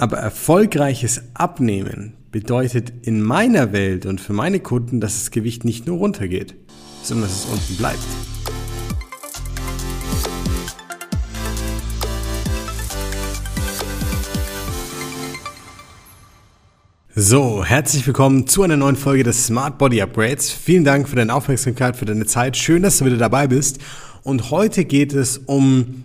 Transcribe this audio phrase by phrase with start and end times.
[0.00, 5.86] Aber erfolgreiches Abnehmen bedeutet in meiner Welt und für meine Kunden, dass das Gewicht nicht
[5.86, 6.54] nur runtergeht,
[7.02, 7.98] sondern dass es unten bleibt.
[17.14, 20.50] So, herzlich willkommen zu einer neuen Folge des Smart Body Upgrades.
[20.50, 22.56] Vielen Dank für deine Aufmerksamkeit, für deine Zeit.
[22.56, 23.80] Schön, dass du wieder dabei bist.
[24.22, 26.04] Und heute geht es um,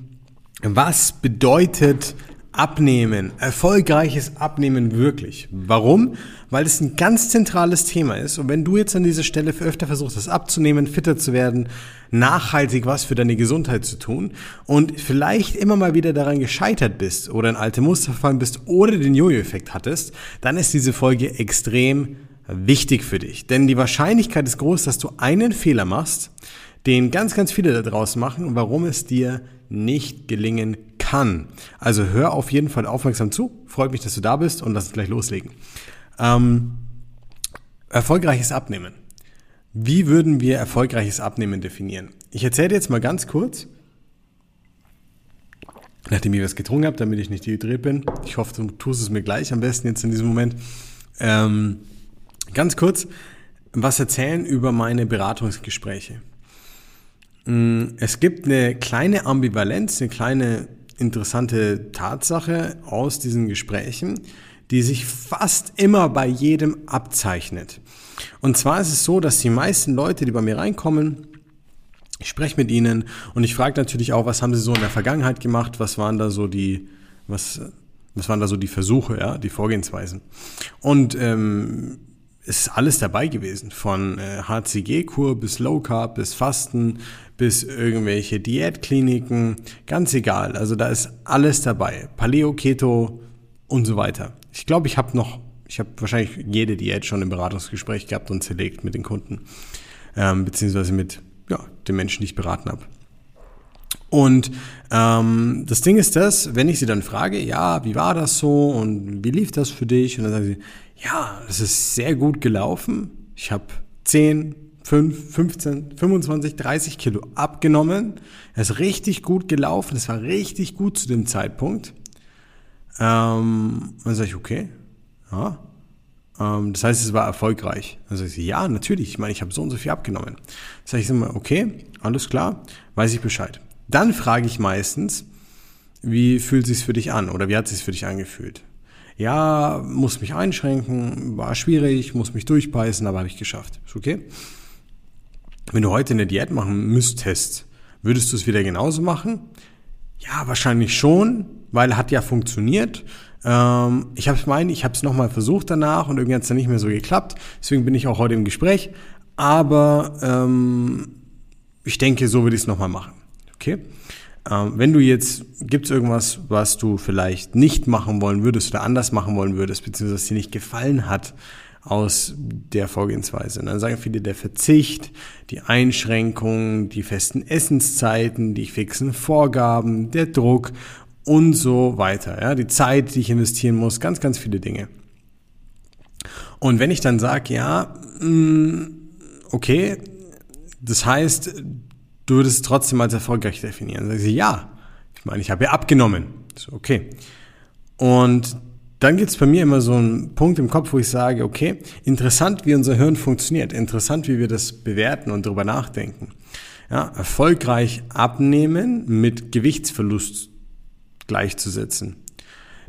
[0.61, 2.13] was bedeutet
[2.57, 5.49] Abnehmen, erfolgreiches Abnehmen wirklich.
[5.51, 6.13] Warum?
[6.49, 8.37] Weil es ein ganz zentrales Thema ist.
[8.37, 11.67] Und wenn du jetzt an dieser Stelle öfter versuchst, das abzunehmen, fitter zu werden,
[12.11, 14.31] nachhaltig was für deine Gesundheit zu tun
[14.65, 18.97] und vielleicht immer mal wieder daran gescheitert bist oder in alte Muster verfallen bist oder
[18.97, 22.15] den Jojo-Effekt hattest, dann ist diese Folge extrem
[22.47, 23.47] wichtig für dich.
[23.47, 26.31] Denn die Wahrscheinlichkeit ist groß, dass du einen Fehler machst,
[26.85, 31.47] den ganz, ganz viele da draußen machen und warum es dir nicht gelingen kann.
[31.77, 33.51] Also hör auf jeden Fall aufmerksam zu.
[33.67, 35.51] Freut mich, dass du da bist und lass uns gleich loslegen.
[36.17, 36.79] Ähm,
[37.89, 38.93] erfolgreiches Abnehmen.
[39.71, 42.09] Wie würden wir erfolgreiches Abnehmen definieren?
[42.31, 43.67] Ich erzähle dir jetzt mal ganz kurz,
[46.09, 48.03] nachdem ich was getrunken habe, damit ich nicht dehydriert bin.
[48.25, 50.55] Ich hoffe, du tust es mir gleich am besten jetzt in diesem Moment.
[51.19, 51.81] Ähm,
[52.53, 53.07] ganz kurz
[53.73, 56.21] was erzählen über meine Beratungsgespräche.
[57.45, 60.67] Mm, es gibt eine kleine Ambivalenz, eine kleine
[60.97, 64.19] interessante Tatsache aus diesen Gesprächen,
[64.71, 67.81] die sich fast immer bei jedem abzeichnet.
[68.41, 71.27] Und zwar ist es so, dass die meisten Leute, die bei mir reinkommen,
[72.19, 74.89] ich spreche mit ihnen und ich frage natürlich auch, was haben sie so in der
[74.89, 76.87] Vergangenheit gemacht, was waren da so die,
[77.27, 77.61] was,
[78.15, 80.21] was waren da so die Versuche, ja, die Vorgehensweisen.
[80.79, 81.99] Und ähm,
[82.47, 86.99] es ist alles dabei gewesen, von äh, HCG-Kur bis Low Carb bis Fasten
[87.37, 90.55] bis irgendwelche Diätkliniken, ganz egal.
[90.55, 92.07] Also da ist alles dabei.
[92.15, 93.19] Paleo, Keto
[93.67, 94.33] und so weiter.
[94.53, 98.43] Ich glaube, ich habe noch, ich habe wahrscheinlich jede Diät schon im Beratungsgespräch gehabt und
[98.43, 99.41] zerlegt mit den Kunden,
[100.15, 102.83] ähm, beziehungsweise mit ja, den Menschen, die ich beraten habe.
[104.09, 104.51] Und
[104.91, 108.69] ähm, das Ding ist das, wenn ich sie dann frage, ja, wie war das so
[108.69, 110.17] und wie lief das für dich?
[110.17, 110.57] Und dann sagen sie,
[111.03, 113.11] ja, es ist sehr gut gelaufen.
[113.35, 113.65] Ich habe
[114.05, 118.15] 10, 5, 15, 25, 30 Kilo abgenommen.
[118.53, 119.97] Es ist richtig gut gelaufen.
[119.97, 121.93] Es war richtig gut zu dem Zeitpunkt.
[122.99, 124.69] Ähm, dann sage ich, okay,
[125.31, 125.59] ja.
[126.39, 127.97] Ähm, das heißt, es war erfolgreich.
[128.07, 129.09] Dann sage ich, ja, natürlich.
[129.09, 130.35] Ich meine, ich habe so und so viel abgenommen.
[130.35, 130.45] Dann
[130.85, 132.63] sage ich immer, okay, alles klar,
[132.93, 133.59] weiß ich Bescheid.
[133.87, 135.25] Dann frage ich meistens,
[136.01, 138.63] wie fühlt es sich für dich an oder wie hat es sich für dich angefühlt?
[139.17, 143.79] Ja, muss mich einschränken, war schwierig, muss mich durchbeißen, aber habe ich geschafft.
[143.85, 144.21] Ist okay?
[145.71, 147.65] Wenn du heute eine Diät machen müsstest,
[148.01, 149.39] würdest du es wieder genauso machen?
[150.19, 153.03] Ja, wahrscheinlich schon, weil hat ja funktioniert.
[153.43, 156.47] Ähm, ich habe es mein, ich habe es nochmal versucht danach und irgendwie hat es
[156.47, 157.35] dann nicht mehr so geklappt.
[157.61, 158.89] Deswegen bin ich auch heute im Gespräch.
[159.37, 161.21] Aber ähm,
[161.83, 163.13] ich denke, so würde ich es nochmal machen.
[163.65, 163.81] Okay?
[164.49, 168.83] Ähm, wenn du jetzt, gibt es irgendwas, was du vielleicht nicht machen wollen würdest oder
[168.83, 171.33] anders machen wollen würdest, beziehungsweise dir nicht gefallen hat
[171.81, 173.59] aus der Vorgehensweise.
[173.59, 175.11] Und dann sagen viele, der Verzicht,
[175.49, 180.71] die Einschränkungen, die festen Essenszeiten, die fixen Vorgaben, der Druck
[181.25, 182.41] und so weiter.
[182.41, 184.89] Ja, die Zeit, die ich investieren muss, ganz, ganz viele Dinge.
[186.59, 188.85] Und wenn ich dann sage, ja, mm,
[189.51, 189.97] okay,
[190.81, 191.63] das heißt,
[192.25, 194.01] du würdest es trotzdem als erfolgreich definieren.
[194.01, 194.71] Dann sagen sie, ja.
[195.17, 196.27] Ich meine, ich habe ja abgenommen.
[196.55, 197.09] So, okay.
[197.97, 198.57] Und
[198.99, 201.79] dann gibt es bei mir immer so einen Punkt im Kopf, wo ich sage, okay,
[202.03, 206.29] interessant, wie unser Hirn funktioniert, interessant, wie wir das bewerten und darüber nachdenken.
[206.89, 210.49] Ja, erfolgreich abnehmen mit Gewichtsverlust
[211.27, 212.17] gleichzusetzen.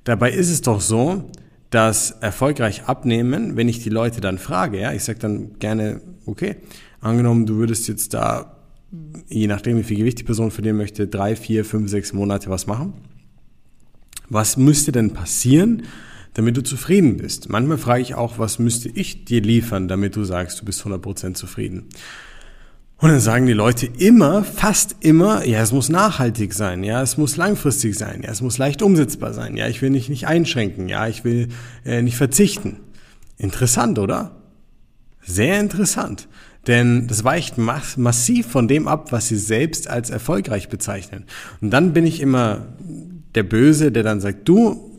[0.05, 1.31] Dabei ist es doch so,
[1.71, 6.57] dass erfolgreich abnehmen, wenn ich die Leute dann frage, ja, ich sage dann gerne, okay,
[7.01, 8.56] angenommen, du würdest jetzt da
[9.29, 12.67] je nachdem, wie viel Gewicht die Person verlieren möchte, drei, vier, fünf, sechs Monate was
[12.67, 12.95] machen.
[14.29, 15.83] Was müsste denn passieren,
[16.35, 17.49] damit du zufrieden bist?
[17.49, 21.35] Manchmal frage ich auch, was müsste ich dir liefern, damit du sagst, du bist 100%
[21.35, 21.87] zufrieden?
[22.99, 27.19] Und dann sagen die Leute immer, fast immer, ja, es muss nachhaltig sein, ja, es
[27.19, 30.89] muss langfristig sein, ja, es muss leicht umsetzbar sein, ja, ich will mich nicht einschränken,
[30.89, 31.49] ja, ich will
[31.85, 32.79] äh, nicht verzichten.
[33.37, 34.41] Interessant, oder?
[35.21, 36.27] Sehr interessant.
[36.67, 41.25] Denn das weicht massiv von dem ab, was sie selbst als erfolgreich bezeichnen.
[41.61, 42.67] Und dann bin ich immer
[43.35, 44.99] der Böse, der dann sagt, du,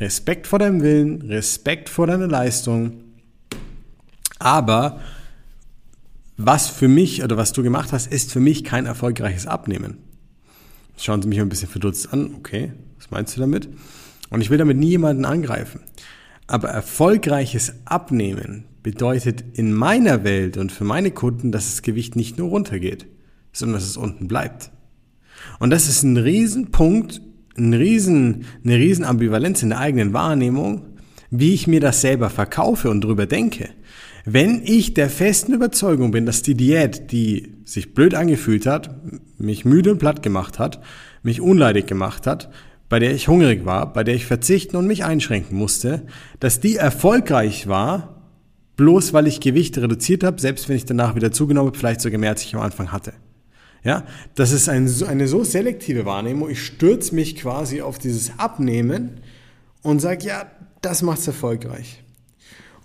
[0.00, 3.04] Respekt vor deinem Willen, Respekt vor deiner Leistung,
[4.38, 5.00] aber
[6.36, 9.98] was für mich oder was du gemacht hast, ist für mich kein erfolgreiches Abnehmen.
[10.96, 12.34] Schauen Sie mich ein bisschen verdutzt an.
[12.36, 13.68] Okay, was meinst du damit?
[14.30, 15.80] Und ich will damit nie jemanden angreifen.
[16.46, 22.38] Aber erfolgreiches Abnehmen bedeutet in meiner Welt und für meine Kunden, dass das Gewicht nicht
[22.38, 23.06] nur runtergeht,
[23.52, 24.70] sondern dass es unten bleibt.
[25.58, 27.20] Und das ist ein Riesenpunkt,
[27.56, 30.86] ein Riesen, eine Riesenambivalenz in der eigenen Wahrnehmung,
[31.30, 33.70] wie ich mir das selber verkaufe und drüber denke.
[34.24, 38.90] Wenn ich der festen Überzeugung bin, dass die Diät, die sich blöd angefühlt hat,
[39.38, 40.80] mich müde und platt gemacht hat,
[41.22, 42.50] mich unleidig gemacht hat,
[42.88, 46.06] bei der ich hungrig war, bei der ich verzichten und mich einschränken musste,
[46.40, 48.17] dass die erfolgreich war,
[48.78, 52.18] bloß weil ich Gewicht reduziert habe, selbst wenn ich danach wieder zugenommen habe, vielleicht sogar
[52.18, 53.12] mehr als ich am Anfang hatte.
[53.84, 54.04] Ja,
[54.34, 56.48] das ist ein, eine so selektive Wahrnehmung.
[56.48, 59.20] Ich stürze mich quasi auf dieses Abnehmen
[59.82, 62.02] und sage, ja, das macht's erfolgreich.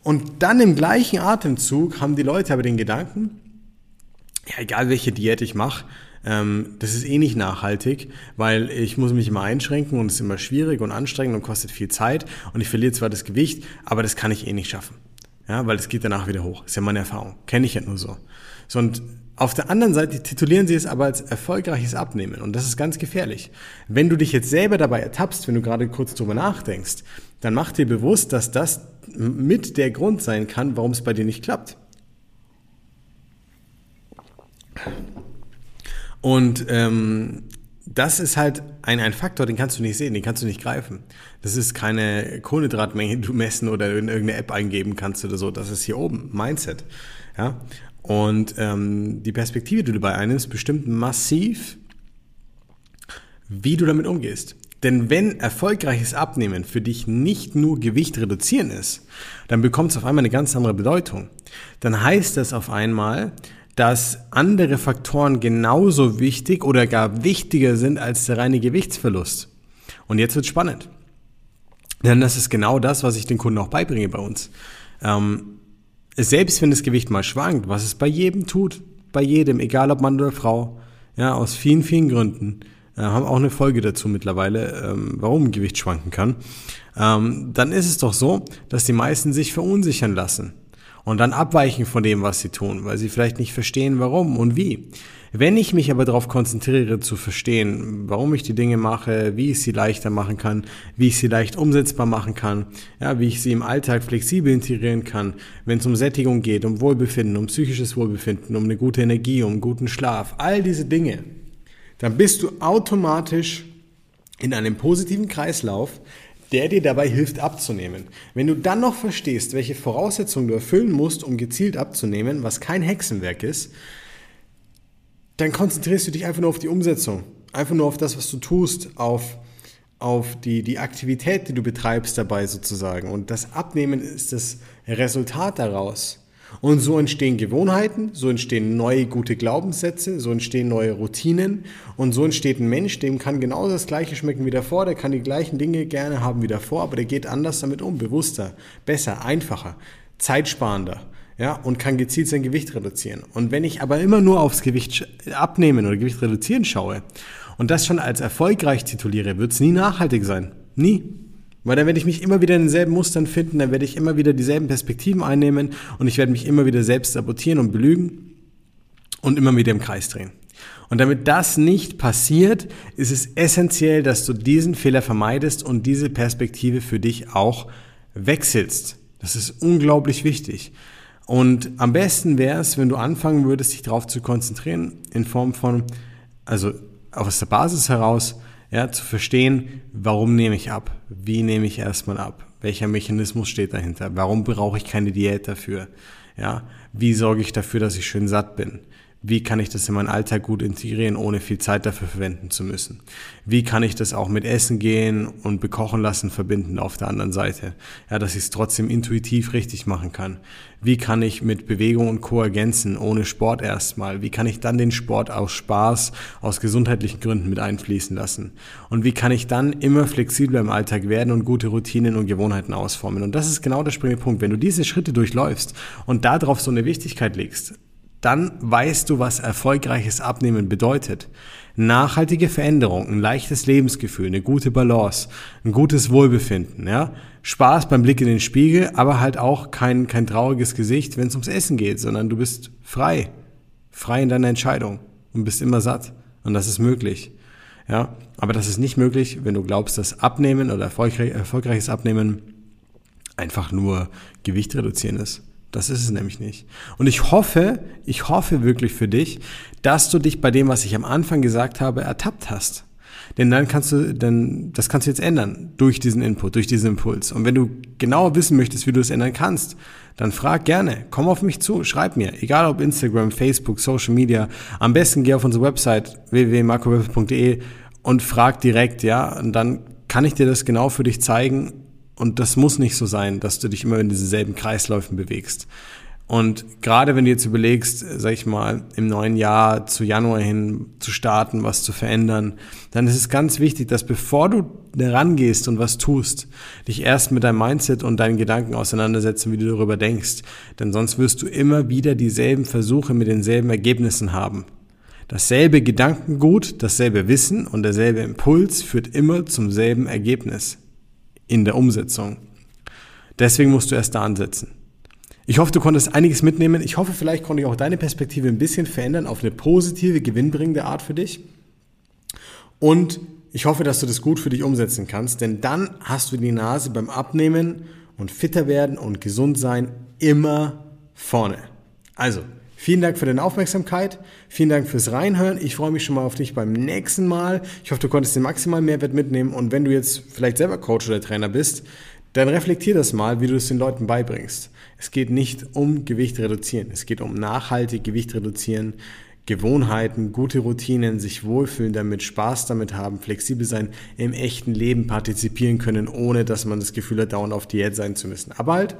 [0.03, 3.39] Und dann im gleichen Atemzug haben die Leute aber den Gedanken,
[4.47, 5.85] ja, egal welche Diät ich mache,
[6.25, 10.21] ähm, das ist eh nicht nachhaltig, weil ich muss mich immer einschränken und es ist
[10.21, 14.03] immer schwierig und anstrengend und kostet viel Zeit und ich verliere zwar das Gewicht, aber
[14.03, 14.95] das kann ich eh nicht schaffen.
[15.47, 16.65] Ja, weil es geht danach wieder hoch.
[16.65, 17.35] Ist ja meine Erfahrung.
[17.47, 18.17] Kenne ich ja nur so.
[18.67, 19.01] So und
[19.35, 22.99] auf der anderen Seite titulieren sie es aber als erfolgreiches Abnehmen und das ist ganz
[22.99, 23.49] gefährlich.
[23.87, 27.03] Wenn du dich jetzt selber dabei ertappst, wenn du gerade kurz drüber nachdenkst,
[27.41, 31.25] dann mach dir bewusst, dass das mit der Grund sein kann, warum es bei dir
[31.25, 31.77] nicht klappt.
[36.21, 37.43] Und ähm,
[37.85, 40.61] das ist halt ein, ein Faktor, den kannst du nicht sehen, den kannst du nicht
[40.61, 41.03] greifen.
[41.41, 45.51] Das ist keine Kohlenhydratmenge, die du messen oder in irgendeine App eingeben kannst oder so.
[45.51, 46.85] Das ist hier oben, Mindset.
[47.37, 47.59] Ja?
[48.01, 51.77] Und ähm, die Perspektive, die du dabei einnimmst, bestimmt massiv,
[53.49, 54.55] wie du damit umgehst.
[54.83, 59.05] Denn wenn erfolgreiches Abnehmen für dich nicht nur Gewicht reduzieren ist,
[59.47, 61.29] dann bekommt es auf einmal eine ganz andere Bedeutung.
[61.79, 63.31] Dann heißt das auf einmal,
[63.75, 69.49] dass andere Faktoren genauso wichtig oder gar wichtiger sind als der reine Gewichtsverlust.
[70.07, 70.89] Und jetzt wird spannend.
[72.03, 74.51] Denn das ist genau das, was ich den Kunden auch beibringe bei uns.
[75.01, 75.59] Ähm,
[76.15, 78.81] selbst wenn das Gewicht mal schwankt, was es bei jedem tut,
[79.11, 80.79] bei jedem, egal ob Mann oder Frau,
[81.15, 82.59] ja, aus vielen, vielen Gründen,
[82.97, 86.35] äh, haben auch eine Folge dazu mittlerweile, ähm, warum Gewicht schwanken kann,
[86.97, 90.53] ähm, dann ist es doch so, dass die meisten sich verunsichern lassen
[91.05, 94.55] und dann abweichen von dem, was sie tun, weil sie vielleicht nicht verstehen, warum und
[94.55, 94.89] wie.
[95.35, 99.61] Wenn ich mich aber darauf konzentriere zu verstehen, warum ich die Dinge mache, wie ich
[99.61, 100.65] sie leichter machen kann,
[100.95, 102.67] wie ich sie leicht umsetzbar machen kann,
[103.01, 105.33] ja, wie ich sie im Alltag flexibel integrieren kann,
[105.65, 109.59] wenn es um Sättigung geht, um Wohlbefinden, um psychisches Wohlbefinden, um eine gute Energie, um
[109.59, 111.23] guten Schlaf, all diese Dinge,
[111.97, 113.65] dann bist du automatisch
[114.37, 115.99] in einem positiven Kreislauf,
[116.53, 118.05] der dir dabei hilft abzunehmen.
[118.35, 122.83] Wenn du dann noch verstehst, welche Voraussetzungen du erfüllen musst, um gezielt abzunehmen, was kein
[122.83, 123.73] Hexenwerk ist,
[125.37, 128.37] dann konzentrierst du dich einfach nur auf die Umsetzung, einfach nur auf das, was du
[128.37, 129.37] tust, auf,
[129.97, 133.11] auf die, die Aktivität, die du betreibst dabei sozusagen.
[133.11, 136.22] Und das Abnehmen ist das Resultat daraus.
[136.61, 141.65] Und so entstehen Gewohnheiten, so entstehen neue gute Glaubenssätze, so entstehen neue Routinen
[141.97, 145.11] und so entsteht ein Mensch, dem kann genauso das Gleiche schmecken wie davor, der kann
[145.11, 148.53] die gleichen Dinge gerne haben wie davor, aber der geht anders damit um, bewusster,
[148.85, 149.75] besser, einfacher,
[150.17, 151.01] zeitsparender.
[151.39, 153.23] Ja, und kann gezielt sein Gewicht reduzieren.
[153.33, 157.01] Und wenn ich aber immer nur aufs Gewicht abnehmen oder Gewicht reduzieren schaue
[157.57, 160.51] und das schon als erfolgreich tituliere, wird es nie nachhaltig sein.
[160.75, 161.22] Nie.
[161.63, 164.17] Weil dann werde ich mich immer wieder in denselben Mustern finden, dann werde ich immer
[164.17, 168.33] wieder dieselben Perspektiven einnehmen und ich werde mich immer wieder selbst sabotieren und belügen
[169.21, 170.31] und immer wieder im Kreis drehen.
[170.89, 172.67] Und damit das nicht passiert,
[172.97, 177.67] ist es essentiell, dass du diesen Fehler vermeidest und diese Perspektive für dich auch
[178.13, 178.97] wechselst.
[179.19, 180.73] Das ist unglaublich wichtig.
[181.25, 185.53] Und am besten wäre es, wenn du anfangen würdest, dich darauf zu konzentrieren, in Form
[185.53, 185.83] von,
[186.43, 186.73] also
[187.11, 188.35] aus der Basis heraus,
[188.73, 190.89] ja, zu verstehen, warum nehme ich ab?
[191.07, 192.47] Wie nehme ich erstmal ab?
[192.59, 194.15] Welcher Mechanismus steht dahinter?
[194.15, 195.89] Warum brauche ich keine Diät dafür?
[196.35, 198.79] Ja, wie sorge ich dafür, dass ich schön satt bin?
[199.25, 202.61] Wie kann ich das in meinen Alltag gut integrieren, ohne viel Zeit dafür verwenden zu
[202.61, 202.99] müssen?
[203.45, 207.31] Wie kann ich das auch mit Essen gehen und bekochen lassen verbinden auf der anderen
[207.31, 207.73] Seite?
[208.09, 210.41] Ja, dass ich es trotzdem intuitiv richtig machen kann.
[210.81, 212.41] Wie kann ich mit Bewegung und Co.
[212.41, 214.21] ergänzen, ohne Sport erstmal?
[214.21, 216.11] Wie kann ich dann den Sport aus Spaß,
[216.41, 218.51] aus gesundheitlichen Gründen mit einfließen lassen?
[218.89, 222.73] Und wie kann ich dann immer flexibler im Alltag werden und gute Routinen und Gewohnheiten
[222.73, 223.23] ausformen?
[223.23, 224.41] Und das ist genau der springende Punkt.
[224.41, 225.73] Wenn du diese Schritte durchläufst
[226.05, 227.75] und darauf so eine Wichtigkeit legst,
[228.23, 231.27] dann weißt du, was erfolgreiches Abnehmen bedeutet.
[231.75, 235.27] Nachhaltige Veränderung, ein leichtes Lebensgefühl, eine gute Balance,
[235.65, 237.13] ein gutes Wohlbefinden, ja.
[237.41, 241.35] Spaß beim Blick in den Spiegel, aber halt auch kein, kein trauriges Gesicht, wenn es
[241.35, 243.29] ums Essen geht, sondern du bist frei.
[243.91, 245.01] Frei in deiner Entscheidung
[245.33, 246.13] und bist immer satt.
[246.45, 247.31] Und das ist möglich.
[247.89, 252.41] Ja, aber das ist nicht möglich, wenn du glaubst, dass Abnehmen oder erfolgreich, erfolgreiches Abnehmen
[253.35, 254.09] einfach nur
[254.43, 255.43] Gewicht reduzieren ist.
[255.73, 256.67] Das ist es nämlich nicht.
[256.97, 259.39] Und ich hoffe, ich hoffe wirklich für dich,
[259.81, 262.85] dass du dich bei dem, was ich am Anfang gesagt habe, ertappt hast.
[263.37, 266.91] Denn dann kannst du, denn das kannst du jetzt ändern durch diesen Input, durch diesen
[266.91, 267.31] Impuls.
[267.31, 269.75] Und wenn du genauer wissen möchtest, wie du es ändern kannst,
[270.15, 274.49] dann frag gerne, komm auf mich zu, schreib mir, egal ob Instagram, Facebook, Social Media.
[274.79, 277.61] Am besten geh auf unsere Website www.markowölfe.de
[278.03, 281.82] und frag direkt, ja, und dann kann ich dir das genau für dich zeigen.
[282.15, 285.67] Und das muss nicht so sein, dass du dich immer in dieselben Kreisläufen bewegst.
[286.25, 290.85] Und gerade wenn du jetzt überlegst, sag ich mal, im neuen Jahr zu Januar hin
[290.99, 292.53] zu starten, was zu verändern,
[292.91, 294.63] dann ist es ganz wichtig, dass bevor du
[294.97, 296.47] rangehst und was tust,
[296.87, 300.43] dich erst mit deinem Mindset und deinen Gedanken auseinandersetzen, wie du darüber denkst.
[300.79, 304.65] Denn sonst wirst du immer wieder dieselben Versuche mit denselben Ergebnissen haben.
[305.27, 310.77] Dasselbe Gedankengut, dasselbe Wissen und derselbe Impuls führt immer zum selben Ergebnis
[311.47, 312.37] in der Umsetzung.
[313.39, 314.71] Deswegen musst du erst da ansetzen.
[315.45, 316.81] Ich hoffe, du konntest einiges mitnehmen.
[316.81, 320.85] Ich hoffe, vielleicht konnte ich auch deine Perspektive ein bisschen verändern auf eine positive, gewinnbringende
[320.85, 321.41] Art für dich.
[322.79, 323.19] Und
[323.51, 326.51] ich hoffe, dass du das gut für dich umsetzen kannst, denn dann hast du die
[326.51, 327.83] Nase beim Abnehmen
[328.17, 331.57] und fitter werden und gesund sein immer vorne.
[332.15, 332.41] Also,
[332.83, 334.19] vielen Dank für deine Aufmerksamkeit.
[334.49, 335.57] Vielen Dank fürs Reinhören.
[335.57, 337.61] Ich freue mich schon mal auf dich beim nächsten Mal.
[337.81, 341.07] Ich hoffe, du konntest den maximalen Mehrwert mitnehmen und wenn du jetzt vielleicht selber Coach
[341.07, 341.83] oder Trainer bist,
[342.33, 344.69] dann reflektier das mal, wie du es den Leuten beibringst.
[344.97, 346.89] Es geht nicht um Gewicht reduzieren.
[346.91, 348.95] Es geht um nachhaltig Gewicht reduzieren,
[349.45, 355.77] Gewohnheiten, gute Routinen, sich wohlfühlen damit, Spaß damit haben, flexibel sein, im echten Leben partizipieren
[355.77, 358.51] können, ohne dass man das Gefühl hat, dauernd auf Diät sein zu müssen.
[358.57, 358.95] Aber halt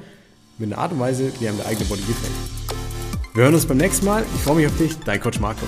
[0.57, 2.92] mit einer Art und Weise, die einem der eigene Body gefällt.
[3.33, 4.23] Wir hören uns beim nächsten Mal.
[4.35, 5.65] Ich freue mich auf dich, dein Coach Marco.